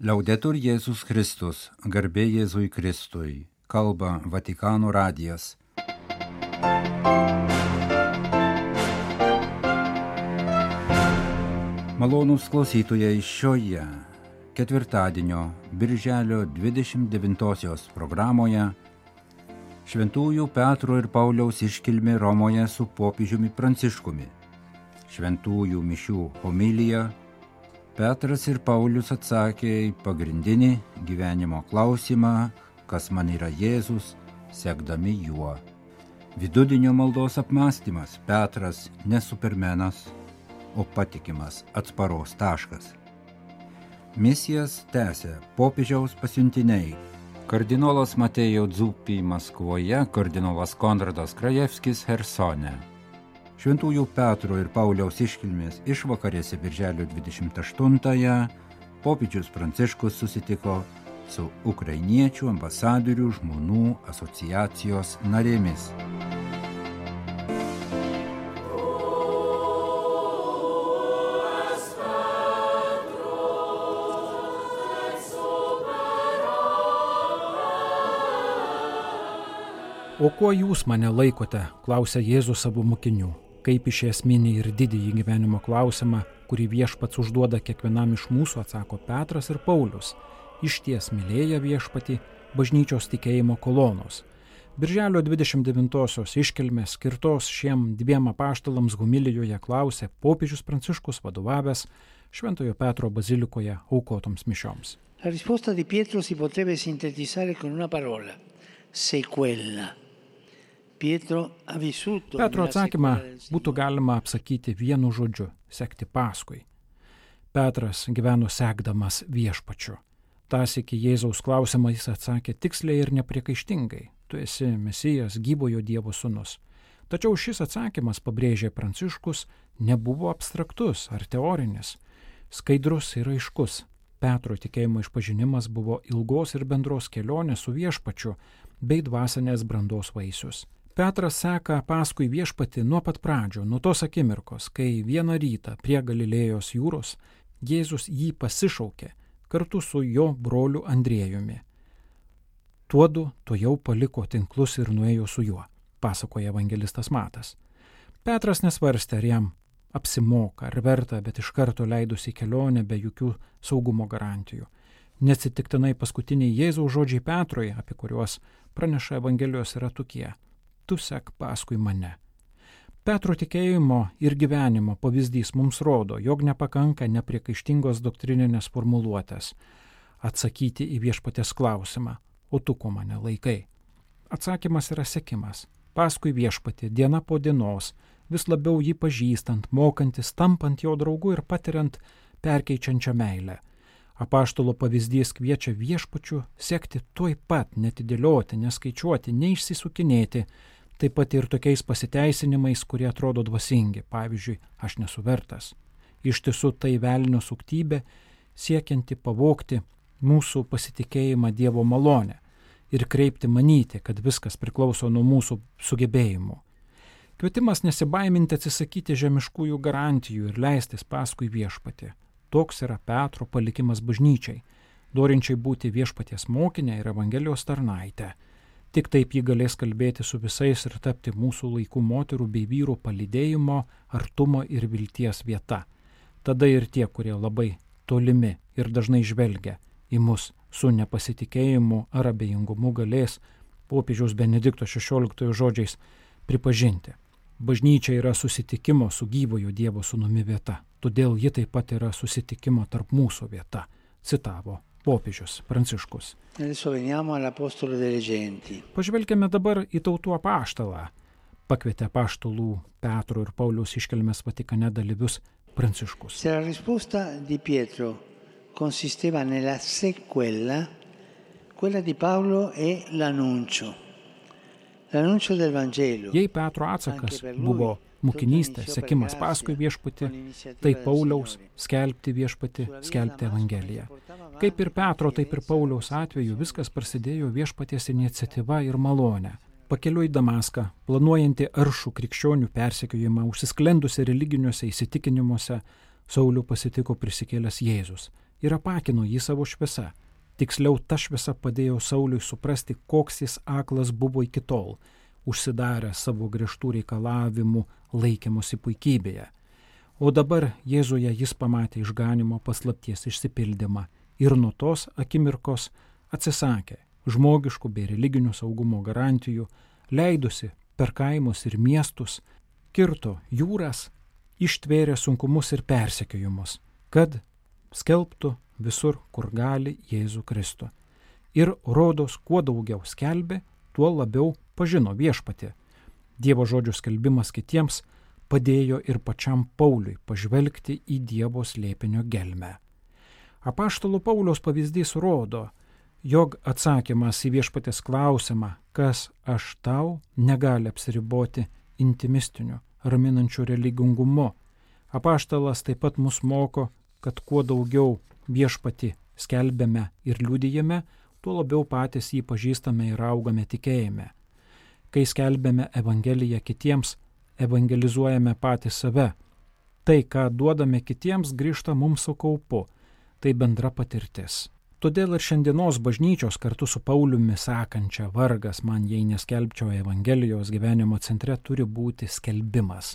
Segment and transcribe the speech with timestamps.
[0.00, 3.34] Liaudetur Jėzus Kristus, garbė Jėzui Kristui,
[3.68, 5.58] kalba Vatikano radijas.
[12.00, 13.84] Malonūs klausytojai šioje
[14.56, 15.44] ketvirtadienio
[15.76, 18.70] birželio 29 programoje
[19.84, 24.32] Šventųjų Petro ir Pauliaus iškilmė Romoje su popiežiumi Pranciškumi.
[25.12, 27.10] Šventųjų mišių homilija
[28.00, 30.70] Petras ir Paulius atsakė į pagrindinį
[31.04, 32.48] gyvenimo klausimą,
[32.88, 34.14] kas man yra Jėzus,
[34.56, 35.50] sekdami juo.
[36.40, 40.06] Vidudinio maldos apmąstymas Petras ne supermenas,
[40.80, 42.94] o patikimas atsparos taškas.
[44.16, 46.94] Misijas tęsė popiežiaus pasiuntiniai.
[47.52, 52.72] Kardinolas Matėjo Dzupį Maskvoje, kardinolas Konradas Krajevskis Hersone.
[53.60, 58.36] Šventųjų Petro ir Pauliaus iškilmės išvakarėse birželio 28-ąją
[59.04, 60.78] popiežius Pranciškus susitiko
[61.28, 65.90] su ukrainiečių ambasadorių žmonų asociacijos narėmis.
[80.16, 83.30] O kuo jūs mane laikote, klausė Jėzus savo mokinių,
[83.66, 89.50] kaip iš esminį ir didįjį gyvenimo klausimą, kurį viešpats užduoda kiekvienam iš mūsų, atsako Petras
[89.52, 90.14] ir Paulius,
[90.66, 92.18] iš ties mylėję viešpatį
[92.58, 94.24] bažnyčios tikėjimo kolonos.
[94.80, 101.84] Birželio 29-osios iškilmės skirtos šiem dviem apaštalams humilijoje klausė popiežius Pranciškus vadovavęs
[102.30, 104.96] Šventojo Petro bazilikoje aukotoms mišioms.
[105.24, 108.32] La risposta di Pietro si potrebbe sintetizzare con una parola,
[108.90, 109.90] sequela.
[112.36, 113.14] Petro atsakymą
[113.50, 116.64] būtų galima apsakyti vienu žodžiu- sekti paskui.
[117.52, 119.96] Petras gyveno sekdamas viešpačiu.
[120.48, 126.58] Tas iki Jėzaus klausimą jis atsakė tiksliai ir nepriekaištingai- tu esi Mesijas, gyvojo Dievo sūnus.
[127.08, 129.46] Tačiau šis atsakymas, pabrėžė Pranciškus,
[129.80, 131.96] nebuvo abstraktus ar teorinis,
[132.50, 133.84] skaidrus ir aiškus.
[134.20, 138.36] Petro tikėjimo išpažinimas buvo ilgos ir bendros kelionės su viešpačiu
[138.82, 140.66] bei dvasinės brandos vaisius.
[140.94, 146.74] Petras seka paskui viešpati nuo pat pradžio, nuo tos akimirkos, kai vieną rytą prie Galilėjos
[146.74, 147.16] jūros
[147.60, 149.12] Jėzus jį pasišaukė
[149.48, 151.60] kartu su jo broliu Andriejumi.
[152.88, 155.64] Tuodu to jau paliko tinklus ir nuėjo su juo,
[156.00, 157.56] pasakoja evangelistas Matas.
[158.24, 159.50] Petras nesvarstė, ar jam
[159.92, 164.66] apsimoka, ar verta, bet iš karto leidusi kelionę be jokių saugumo garantijų.
[165.20, 168.38] Neatsitiktinai paskutiniai Jėzaus žodžiai Petrui, apie kuriuos
[168.74, 170.32] praneša Evangelijos, yra tokie-
[170.90, 172.16] tu sek paskui mane.
[173.06, 179.52] Petro tikėjimo ir gyvenimo pavyzdys mums rodo, jog nepakanka nepriekaištingos doktrininės formuluotės
[180.26, 182.16] atsakyti į viešpatės klausimą,
[182.50, 183.60] o tu ko mane laikai.
[184.34, 185.68] Atsakymas yra sekimas.
[185.94, 187.92] Paskui viešpatį diena po dienos,
[188.30, 191.98] vis labiau jį pažįstant, mokantis, tampant jo draugu ir patiriant
[192.42, 193.60] perkeičiančią meilę.
[194.20, 200.44] Apaštalo pavyzdys kviečia viešpačių sekti tuoj pat, netidėlioti, neskaičiuoti, neišsisukinėti,
[201.00, 205.72] taip pat ir tokiais pasiteisinimais, kurie atrodo dvasingi, pavyzdžiui, aš nesu vertas.
[206.24, 208.02] Iš tiesų tai velnio suktybė,
[208.54, 209.80] siekianti pavokti
[210.20, 212.36] mūsų pasitikėjimą Dievo malonę
[212.92, 216.58] ir kreipti manyti, kad viskas priklauso nuo mūsų sugebėjimų.
[217.40, 222.10] Kvietimas nesibaiminti atsisakyti žemiškųjų garantijų ir leistis paskui viešpatį.
[222.52, 224.60] Toks yra Petro palikimas bažnyčiai,
[225.16, 228.34] norinčiai būti viešpaties mokinė ir Evangelijos tarnaitė.
[228.90, 233.84] Tik taip ji galės kalbėti su visais ir tapti mūsų laikų moterų bei vyrų palidėjimo,
[234.18, 235.84] artumo ir vilties vieta.
[236.42, 237.76] Tada ir tie, kurie labai
[238.10, 239.76] tolimi ir dažnai žvelgia
[240.10, 243.38] į mus su nepasitikėjimu ar abejingumu galės
[243.86, 245.96] popiežiaus Benedikto XVI žodžiais
[246.50, 247.14] pripažinti.
[247.60, 253.12] Bažnyčia yra susitikimo su gyvojo Dievo sūnumi vieta, todėl ji taip pat yra susitikimo tarp
[253.12, 253.86] mūsų vieta,
[254.22, 256.34] citavo popiežius Pranciškus.
[258.96, 261.06] Pažvelkime dabar į tautų apaštalą.
[261.70, 262.70] Pakvietė apaštalų
[263.00, 265.38] Petro ir Pauliaus iškelmės Vatikane dalyvius
[265.78, 266.40] Pranciškus.
[266.42, 268.16] Se la risposta di Pietro
[268.74, 270.88] consisteva nella sequela,
[271.74, 274.09] quella di Paolo è l'annuncio.
[276.34, 280.28] Jei Petro atsakas buvo mokinystė, sekimas paskui viešpatį,
[280.82, 284.06] tai Pauliaus skelbti viešpatį, skelbti Evangeliją.
[284.60, 289.56] Kaip ir Petro, taip ir Pauliaus atveju viskas prasidėjo viešpaties iniciatyva ir malonė.
[289.90, 295.80] Pakeliu į Damaską, planuojanti aršų krikščionių persekiojimą, užsisklendusi religiniuose įsitikinimuose,
[296.30, 298.28] Saulių pasitiko prisikėlęs Jėzus.
[298.62, 300.12] ir apakino jį savo šviesa.
[300.60, 304.98] Tiksliau, ta šviesa padėjo Sauliui suprasti, koks jis aklas buvo iki tol,
[305.48, 309.46] užsidaręs savo griežtų reikalavimų laikymosi puikybėje.
[310.20, 314.04] O dabar Jėzuje jis pamatė išganimo paslapties išsipildymą
[314.44, 315.88] ir nuo tos akimirkos
[316.28, 316.98] atsisakė
[317.30, 319.66] žmogiškų bei religinių saugumo garantijų,
[320.10, 322.40] leidusi per kaimus ir miestus,
[322.92, 324.10] kirto jūras,
[324.60, 327.40] ištvėrė sunkumus ir persekiojimus, kad
[327.96, 330.90] skelbtų visur, kur gali Jėzų Kristų.
[331.54, 333.60] Ir rodos, kuo daugiau skelbė,
[333.92, 335.72] tuo labiau pažino viešpatį.
[336.40, 338.02] Dievo žodžių skelbimas kitiems
[338.50, 342.76] padėjo ir pačiam Pauliui pažvelgti į Dievo slėpinio gelmę.
[343.60, 345.68] Apaštalų Pauliaus pavyzdys rodo,
[346.22, 351.66] jog atsakymas į viešpatės klausimą, kas aš tau, negali apsiriboti
[352.00, 354.50] intimistiniu, raminančiu religingumu.
[355.12, 356.88] Apaštalas taip pat mus moko,
[357.20, 358.18] kad kuo daugiau
[358.48, 361.02] viešpati skelbėme ir liūdėjame,
[361.40, 364.30] tuo labiau patys jį pažįstame ir augame tikėjime.
[365.10, 367.16] Kai skelbėme Evangeliją kitiems,
[367.58, 369.32] evangelizuojame patys save.
[370.04, 372.86] Tai, ką duodame kitiems, grįžta mums su kaupu.
[373.40, 374.68] Tai bendra patirtis.
[375.00, 381.56] Todėl ir šiandienos bažnyčios kartu su Pauliumi sakančia vargas man, jei neskelbčiau Evangelijos gyvenimo centre,
[381.56, 383.14] turi būti skelbimas.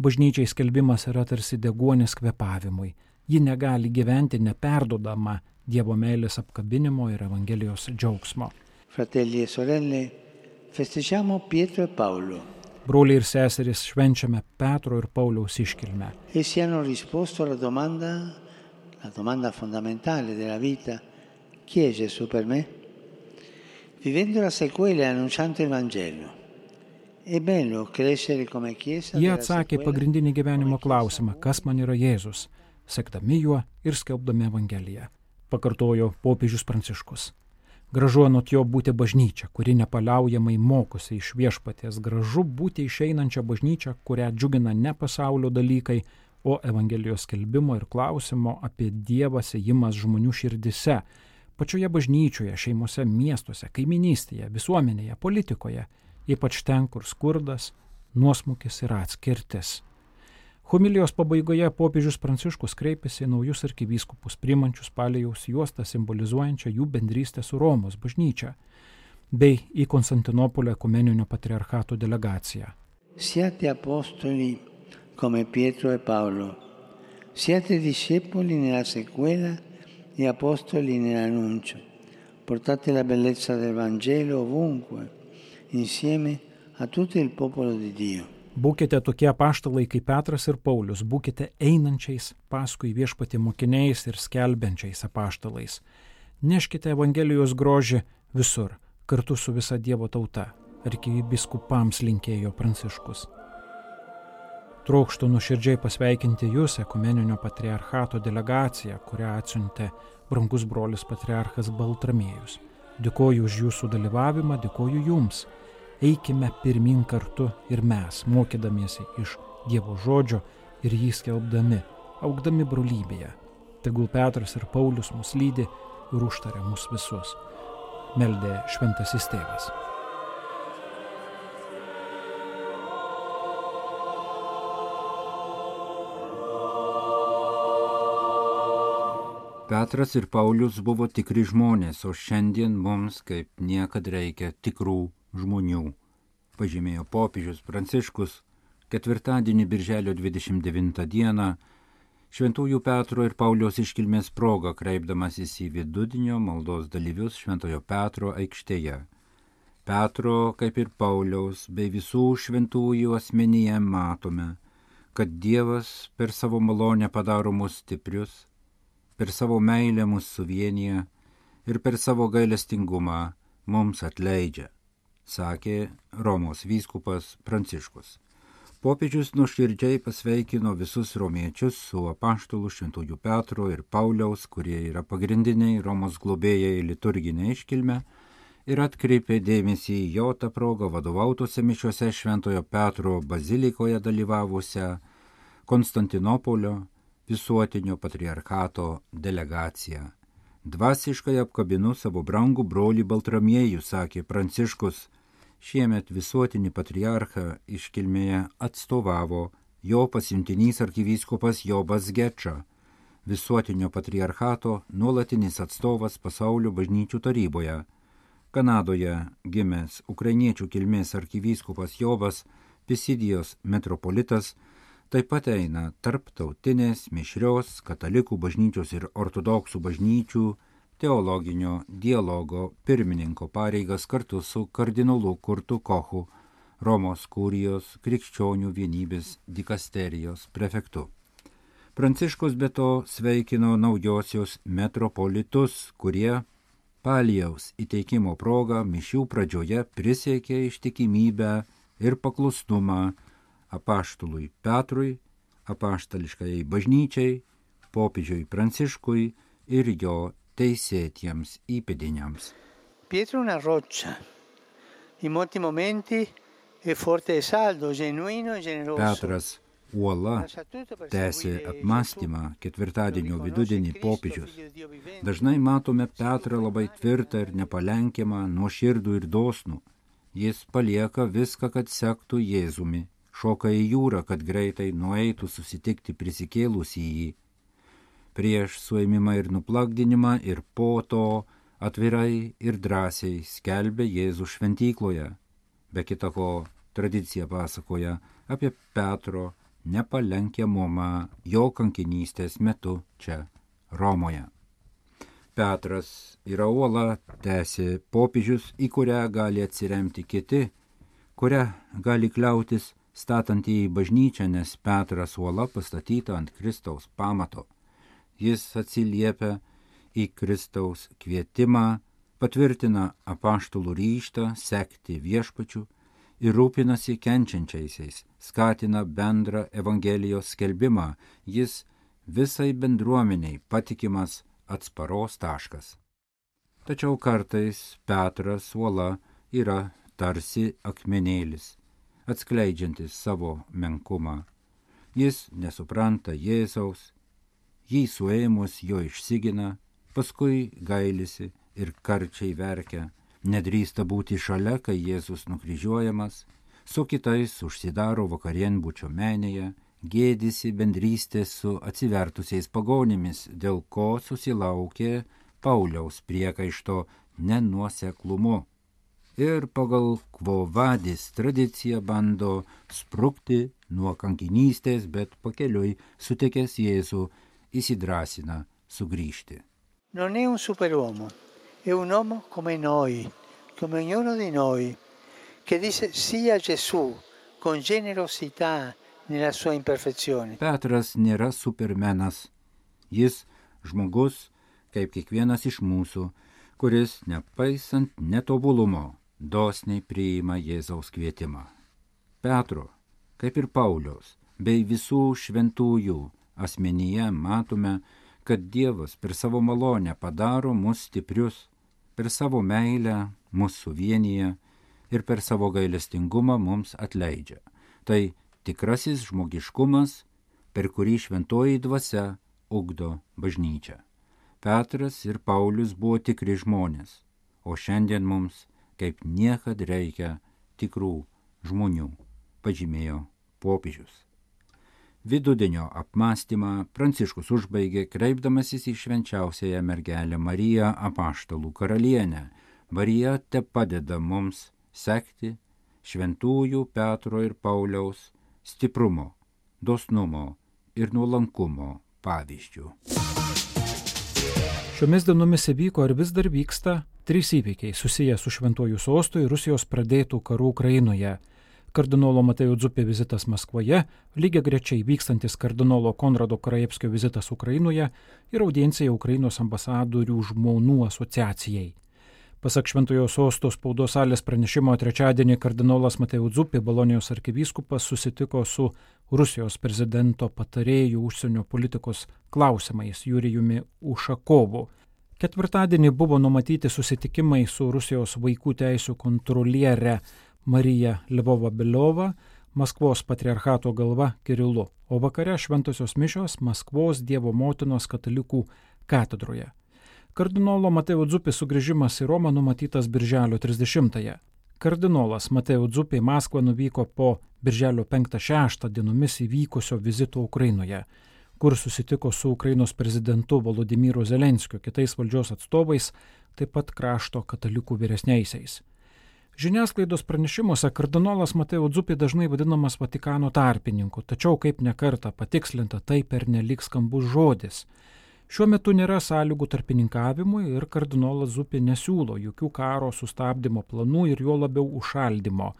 [0.00, 2.94] Bažnyčiai skelbimas yra tarsi deguonis kvepavimui.
[3.30, 5.36] Ji negali gyventi neperdodama
[5.70, 8.48] Dievo meilės apkabinimo ir Evangelijos džiaugsmo.
[8.90, 10.00] Fratelli e sorelle,
[10.74, 12.40] festeggiamo Pietro e Paolo.
[12.88, 16.10] Broliai ir seserys švenčiame Petro ir Pauliaus iškilmę.
[16.34, 18.34] Essi hanno risposto alla domanda,
[19.00, 21.00] la domanda fondamentale della vita,
[21.64, 22.66] chi è Gesù per me?
[24.02, 26.38] Vivendo la sequela e annunciando il Vangelo.
[27.22, 29.18] È bello crescere come Chiesa.
[29.18, 32.48] Jie atsakė pagrindinį gyvenimo klausimą, kas man yra Jėzus,
[32.90, 35.08] sekdami juo ir skelbdami Evangeliją.
[35.50, 37.30] Pakartojo popiežius Pranciškus.
[37.90, 41.98] Gražu anot jo būti bažnyčia, kuri nepaliaujamai mokosi iš viešpaties.
[41.98, 46.02] Gražu būti išeinančia bažnyčia, kurią džiugina ne pasaulio dalykai,
[46.44, 51.00] o Evangelijos skelbimo ir klausimo apie Dievą sėjimas žmonių širdise.
[51.60, 55.84] Pačioje bažnyčioje, šeimose, miestuose, kaiminystėje, visuomenėje, politikoje,
[56.30, 57.72] ypač ten, kur skurdas,
[58.14, 59.80] nuosmukis ir atskirtis.
[60.70, 67.58] Homilijos pabaigoje popiežius Pranciškus kreipėsi į naujus arkivyskupus, primančius palėjaus juostą simbolizuojančią jų bendrystę su
[67.58, 68.52] Romos bažnyčia,
[69.34, 72.70] bei į Konstantinopolio ekumeninio patriarchato delegaciją.
[73.18, 74.60] Siate apostoli
[75.18, 76.54] come Pietro e Paolo,
[77.34, 79.56] siate discepoli nella sequela
[80.14, 81.82] e apostoli nell'annuncio.
[82.44, 85.10] Portate la bellezza del Vangelo ovunque,
[85.70, 86.38] insieme
[86.76, 88.38] a tutto il popolo di Dio.
[88.58, 95.78] Būkite tokie paštalai kaip Petras ir Paulius, būkite einančiais paskui viešpatį mokiniais ir skelbiančiais apaštalais.
[96.42, 98.02] Neškite Evangelijos grožį
[98.34, 98.74] visur,
[99.06, 100.48] kartu su visa Dievo tauta,
[100.82, 103.28] arkivibiskupams linkėjo Pranciškus.
[104.88, 109.92] Trokštų nuširdžiai pasveikinti Jūs, ekumeninio patriarchato delegaciją, kurią atsiuntė
[110.30, 112.58] brangus brolis patriarchas Baltramėjus.
[112.98, 115.44] Dėkoju už Jūsų dalyvavimą, dėkoju Jums
[116.02, 119.36] eikime pirmin kartu ir mes, mokydamiesi iš
[119.68, 120.40] Dievo žodžio
[120.86, 121.82] ir jį skelbdami,
[122.24, 123.28] augdami brolybėje.
[123.84, 127.36] Tegul Petras ir Paulius mus lydi ir užtaria mus visus.
[128.16, 129.68] Meldė šventasis tėvas.
[139.70, 145.90] Petras ir Paulius buvo tikri žmonės, o šiandien mums kaip niekad reikia tikrų žmonių,
[146.58, 148.40] pažymėjo popiežius Pranciškus
[148.90, 151.50] ketvirtadienį birželio 29 dieną
[152.30, 159.00] Šventųjų Petro ir Pauliaus iškilmės proga kreipdamasis į vidudinio maldos dalyvius Šventojo Petro aikštėje.
[159.86, 164.48] Petro, kaip ir Pauliaus, bei visų šventųjų asmenyje matome,
[165.14, 168.44] kad Dievas per savo malonę padaro mus stiprius,
[169.18, 171.06] per savo meilę mus suvienyje
[171.66, 173.22] ir per savo gailestingumą
[173.66, 174.70] mums atleidžia
[175.30, 175.76] sakė
[176.26, 178.18] Romos vyskupas Pranciškus.
[178.80, 186.16] Popiežius nuoširdžiai pasveikino visus romiečius su apaštalų šventųjų Petro ir Pauliaus, kurie yra pagrindiniai Romos
[186.22, 187.98] globėjai liturginė iškilme,
[188.70, 194.88] ir atkreipė dėmesį į jo tą progą vadovautose mišiuose Šventojo Petro bazilikoje dalyvavusią
[195.68, 196.74] Konstantinopolio
[197.28, 200.08] visuotinio patriarchato delegaciją.
[200.64, 205.06] Dvasiškai apkabinu savo brangų brolį Baltramiejų, sakė Pranciškus,
[205.60, 209.50] Šiemet visuotinį patriarchą iškilmėje atstovavo
[209.82, 212.64] jo pasiuntinys arkivyskupas Jobas Geča.
[213.26, 217.84] visuotinio patriarchato nuolatinis atstovas pasaulio bažnyčių taryboje.
[218.50, 219.14] Kanadoje
[219.44, 222.44] gimęs ukrainiečių kilmės arkivyskupas Jovas
[222.86, 224.56] Pisidijos metropolitas
[225.10, 230.56] taip pat eina tarptautinės mišrios katalikų bažnyčios ir ortodoksų bažnyčių
[231.00, 236.26] teologinio dialogo pirmininko pareigas kartu su kardinolu Kurtu Kochu,
[236.80, 241.06] Romos kūrijos krikščionių vienybės dikasterijos prefektu.
[241.96, 246.42] Pranciškus be to sveikino naujosios metropolitus, kurie
[247.02, 251.52] palijaus įteikimo progą mišių pradžioje prisiekė ištikimybę
[252.00, 253.14] ir paklusnumą
[253.72, 255.14] apaštului Petrui,
[255.64, 257.40] apaštališkai bažnyčiai,
[257.92, 259.30] popiežiui Pranciškui
[259.68, 260.18] ir jo
[260.60, 262.52] teisėtiems įpėdiniams.
[263.08, 264.12] Pietro una roccia.
[265.20, 266.28] In molti momenti
[266.80, 269.02] è forte e saldo, genuino e generoso.
[269.02, 269.58] Petras
[269.92, 270.44] uola
[271.10, 274.52] tęsė apmąstymą ketvirtadienio vidudienį popiežius.
[275.26, 279.80] Dažnai matome Petrą labai tvirtą ir nepalenkiamą, nuoširdų ir dosnų.
[280.34, 287.30] Jis palieka viską, kad sektų Jėzumi, šoka į jūrą, kad greitai nueitų susitikti prisikėlusį jį.
[288.34, 291.44] Prieš suėmimą ir nuplakdinimą ir po to
[291.80, 295.30] atvirai ir drąsiai skelbė Jėzų šventykloje.
[295.90, 298.18] Be kita ko, tradicija pasakoja
[298.48, 299.50] apie Petro
[299.84, 301.10] nepalenkiamumą
[301.44, 303.46] jo kankinystės metu čia
[303.90, 304.44] Romoje.
[305.54, 310.62] Petras yra uola, tęsė popiežius, į kurią gali atsiremti kiti,
[311.34, 311.64] kurią
[312.06, 317.66] gali kliautis statant į bažnyčią, nes Petras uola pastatyta ant Kristaus pamato.
[318.40, 319.58] Jis atsiliepia
[320.16, 322.00] į Kristaus kvietimą,
[322.40, 325.82] patvirtina apaštalų ryštą sekti viešpačių
[326.40, 331.12] ir rūpinasi kenčiančiaisiais, skatina bendrą Evangelijos skelbimą,
[331.44, 331.84] jis
[332.26, 335.96] visai bendruomeniai patikimas atsparos taškas.
[336.86, 339.18] Tačiau kartais Petras uola
[339.52, 341.76] yra tarsi akmenėlis,
[342.30, 344.40] atskleidžiantis savo menkumą.
[345.14, 347.10] Jis nesupranta Jėzaus,
[347.90, 349.76] jį suėmus jo išsigina,
[350.14, 353.10] paskui gailisi ir karčiai verkia,
[353.44, 356.44] nedrįsta būti šalia, kai Jėzus nukryžiuojamas,
[356.84, 365.24] su kitais užsidaro vakarienbučio menėje, gėdisi bendrystės su atsivertusiais pagonimis, dėl ko susilaukė
[365.60, 367.04] Pauliaus priekaišto
[367.38, 368.64] nenuoseklumu.
[369.40, 377.28] Ir pagal kvovadis tradiciją bando sprukti nuo kankinystės, bet pakeliui sutikęs Jėzų
[377.72, 379.60] įsidrasina sugrįžti.
[380.12, 381.28] Non è un superuomo,
[381.82, 383.30] è un uomo come noi,
[383.78, 384.96] come ognuno di noi,
[385.62, 387.16] che dice sì a Gesù
[387.58, 388.94] con generosità,
[389.30, 390.58] nella sua imperfezione.
[390.58, 392.48] Petras nėra supermenas.
[393.10, 393.44] Jis
[393.86, 394.50] žmogus,
[394.94, 396.26] kaip kiekvienas iš mūsų,
[396.80, 401.64] kuris, nepaisant netobulumo, dosniai priima Jėzaus kvietimą.
[402.42, 402.88] Petro,
[403.38, 406.18] kaip ir Pauliaus, bei visų šventųjų
[406.64, 408.00] asmenyje matome,
[408.44, 411.68] kad Dievas per savo malonę padaro mus stiprius,
[412.16, 414.56] per savo meilę mus suvienyje
[415.10, 417.60] ir per savo gailestingumą mums atleidžia.
[418.04, 418.32] Tai
[418.64, 420.24] tikrasis žmogiškumas,
[420.74, 422.24] per kurį šventoji dvasia
[422.70, 423.98] ugdo bažnyčią.
[424.60, 427.22] Petras ir Paulius buvo tikri žmonės,
[427.64, 428.66] o šiandien mums
[429.00, 430.34] kaip niekad reikia
[430.80, 431.24] tikrų
[431.64, 432.10] žmonių,
[432.60, 433.22] pažymėjo
[433.64, 434.29] popiežius.
[435.24, 442.46] Vidudienio apmąstymą Pranciškus užbaigė kreipdamasis į švenčiausiąją mergelę Mariją apaštalų karalienę.
[442.90, 445.52] Marija te padeda mums sekti
[446.02, 448.30] šventųjų Petro ir Pauliaus
[448.64, 449.34] stiprumo,
[449.82, 450.56] dosnumo
[450.96, 452.88] ir nuolankumo pavyzdžių.
[454.96, 459.84] Šiomis dienomis įvyko ir vis dar vyksta trys įvykiai susiję su Šventuoju sostu ir Rusijos
[459.84, 461.36] pradėtų karų Ukrainoje.
[461.92, 464.04] Kardinolo Matejo Dzupė vizitas Maskvoje,
[464.38, 468.10] lygiai grečiai vykstantis kardinolo Konrado Karajevskio vizitas Ukrainoje
[468.52, 471.88] ir audiencija Ukrainos ambasadorių žmonių asociacijai.
[472.60, 478.90] Pasak Šventojo sostos spaudos salės pranešimo trečiadienį kardinolas Matejų Dzupė, Balonijos arkivyskupas, susitiko su
[479.32, 484.84] Rusijos prezidento patarėjų užsienio politikos klausimais Jurijumi Ušakovu.
[485.40, 490.18] Ketvirtadienį buvo numatyti susitikimai su Rusijos vaikų teisų kontrolierė
[490.64, 492.32] Marija Lvova Biliova,
[492.74, 498.64] Maskvos patriarchato galva Kirilu, o vakare šventosios mišios Maskvos Dievo motinos katalikų
[499.06, 499.70] katedroje.
[500.34, 504.36] Kardinolo Mateo Dzupį sugrįžimas į Romą numatytas birželio 30-ąją.
[504.78, 511.02] Kardinolas Mateo Dzupė į Maskvą nuvyko po birželio 5-6 dienomis įvykusio vizito Ukrainoje,
[511.58, 516.12] kur susitiko su Ukrainos prezidentu Volodymyru Zelenskiu, kitais valdžios atstovais,
[516.54, 518.80] taip pat krašto katalikų vyresniaisiais.
[519.56, 526.48] Žiniasklaidos pranešimuose kardinolas Mateo Dzupi dažnai vadinamas Vatikano tarpininku, tačiau kaip nekarta patikslinta, tai per
[526.48, 527.84] nelik skambus žodis.
[528.50, 534.56] Šiuo metu nėra sąlygų tarpininkavimui ir kardinolas Zupi nesiūlo jokių karo sustabdymo planų ir juo
[534.58, 535.74] labiau užšaldimo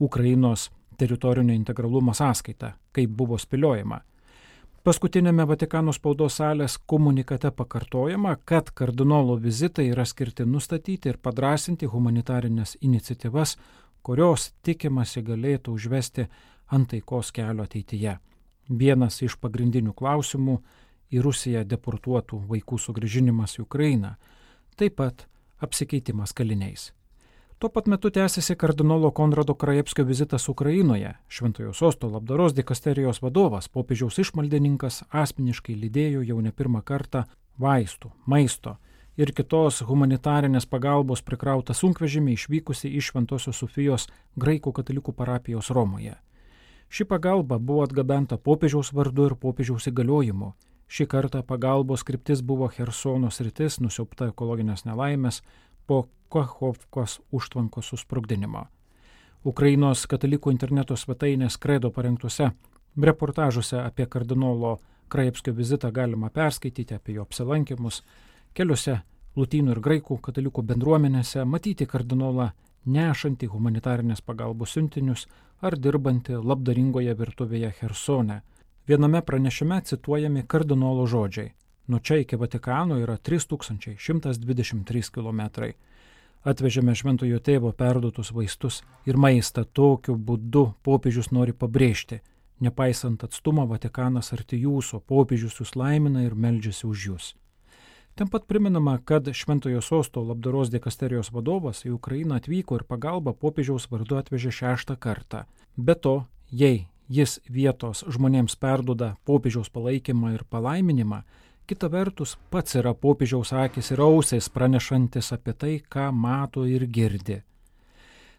[0.00, 4.00] Ukrainos teritorinio integralumo sąskaita, kaip buvo spėliojama.
[4.86, 12.76] Paskutinėme Vatikano spaudos salės komunikate pakartojama, kad kardinolo vizitai yra skirti nustatyti ir padrasinti humanitarinės
[12.86, 13.56] iniciatyvas,
[14.06, 16.28] kurios tikimasi galėtų užvesti
[16.70, 18.12] ant taikos kelio ateityje.
[18.70, 20.54] Vienas iš pagrindinių klausimų
[21.10, 24.14] į Rusiją deportuotų vaikų sugražinimas į Ukrainą,
[24.78, 25.26] taip pat
[25.58, 26.92] apsikeitimas kaliniais.
[27.58, 31.14] Tuo pat metu tęsiasi kardinolo Konrado Krajevskio vizitas Ukrainoje.
[31.28, 37.24] Šventojo sosto labdaros dikasterijos vadovas, popiežiaus išmaldininkas, asmeniškai lydėjo jau ne pirmą kartą
[37.58, 38.76] vaistų, maisto
[39.16, 46.14] ir kitos humanitarinės pagalbos prikrautą sunkvežimį išvykusi iš Šventosios Sofijos graikų katalikų parapijos Romoje.
[46.88, 50.52] Ši pagalba buvo atgabenta popiežiaus vardu ir popiežiaus įgaliojimu
[50.86, 55.40] Šį kartą pagalbos kryptis buvo Hersono sritis, nusiaupta ekologinės nelaimės
[55.86, 58.66] po Kachovkos užtvankos susprogdinimo.
[59.44, 62.50] Ukrainos katalikų interneto svetainės kredo parengtuose
[62.96, 64.78] reportažuose apie kardinolo
[65.08, 68.02] Krajevskio vizitą galima perskaityti apie jo apsilankimus
[68.54, 68.98] keliose
[69.36, 72.50] lutynų ir graikų katalikų bendruomenėse, matyti kardinolą
[72.86, 75.26] nešantį humanitarinės pagalbos siuntinius
[75.60, 78.40] ar dirbantį labdaringoje virtuvėje Hersone
[78.86, 81.48] Viename pranešime cituojami kardinolo žodžiai.
[81.90, 85.40] Nuo čia iki Vatikano yra 3123 km.
[86.44, 92.20] Atvežėme šventojo tėvo perduotus vaistus ir maistą tokiu būdu popiežius nori pabrėžti.
[92.60, 97.34] Nepaisant atstumą, Vatikanas arti jūsų, popiežius jūs laimina ir meldžiasi už jūs.
[98.16, 103.90] Ten pat priminama, kad Šventojo sosto labdaros dikasterijos vadovas į Ukrainą atvyko ir pagalbą popiežiaus
[103.90, 105.42] vardu atvežė šeštą kartą.
[105.76, 111.26] Be to, jei jis vietos žmonėms perduoda popiežiaus palaikymą ir palaiminimą,
[111.66, 117.42] kita vertus pats yra popiežiaus akis ir ausės pranešantis apie tai, ką mato ir girdi.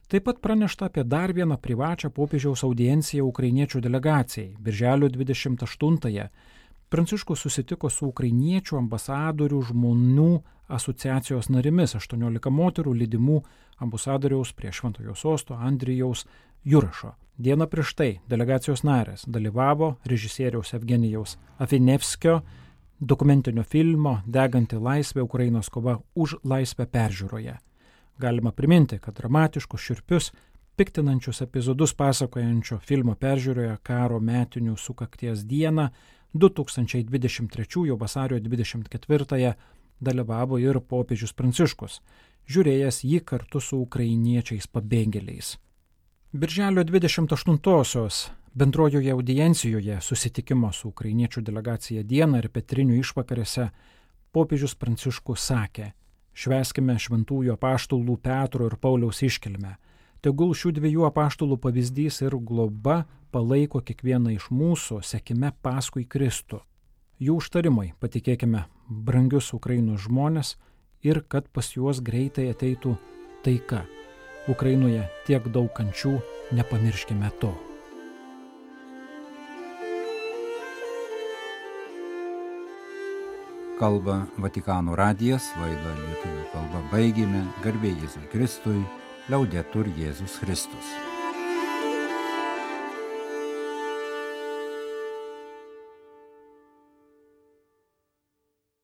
[0.07, 4.55] Taip pat pranešta apie dar vieną privačią popiežiaus audienciją ukrainiečių delegacijai.
[4.59, 6.29] Birželio 28-ąją
[6.87, 10.27] Pranciškus susitiko su ukrainiečių ambasadorių žmonių
[10.71, 13.41] asociacijos narimis 18 moterų lydimų
[13.83, 16.23] ambasadoriaus prie Šventojo sosto Andrijaus
[16.63, 17.11] Jurašo.
[17.37, 22.39] Dieną prieš tai delegacijos narės dalyvavo režisieriaus Evgenijaus Afinevskio
[22.99, 27.57] dokumentinio filmo Deganti laisvė Ukrainos kova už laisvę peržiūroje.
[28.17, 30.31] Galima priminti, kad dramatiškus širpius,
[30.77, 35.89] piktinančius epizodus pasakojančio filmo peržiūroje karo metinių sukakties dieną
[36.33, 39.53] 2023 vasario 24
[39.99, 42.01] dalyvavo ir popiežius Pranciškus,
[42.49, 45.57] žiūrėjęs jį kartu su ukrainiečiais pabėgėliais.
[46.33, 48.27] Birželio 28-osios
[48.57, 53.67] bendrojoje audiencijoje susitikimo su ukrainiečių delegacija dieną ir petrinių išvakarėse
[54.33, 55.91] popiežius Pranciškus sakė,
[56.33, 59.75] šveskime šventųjų apaštulų Petro ir Pauliaus iškilmę.
[60.25, 66.63] Tegul šių dviejų apaštulų pavyzdys ir globa palaiko kiekvieną iš mūsų sekime paskui Kristų.
[67.21, 70.55] Jų užtarimai, patikėkime, brangius Ukrainos žmonės
[71.05, 72.97] ir kad pas juos greitai ateitų
[73.45, 73.85] taika.
[74.49, 76.17] Ukrainoje tiek daug kančių,
[76.57, 77.53] nepamirškime to.
[83.77, 88.79] Kalba Vatikano radijas, laidą lietuvių kalba baigėme, garbė Jėzui Kristui,
[89.29, 91.16] liaudetur Jėzus Kristus.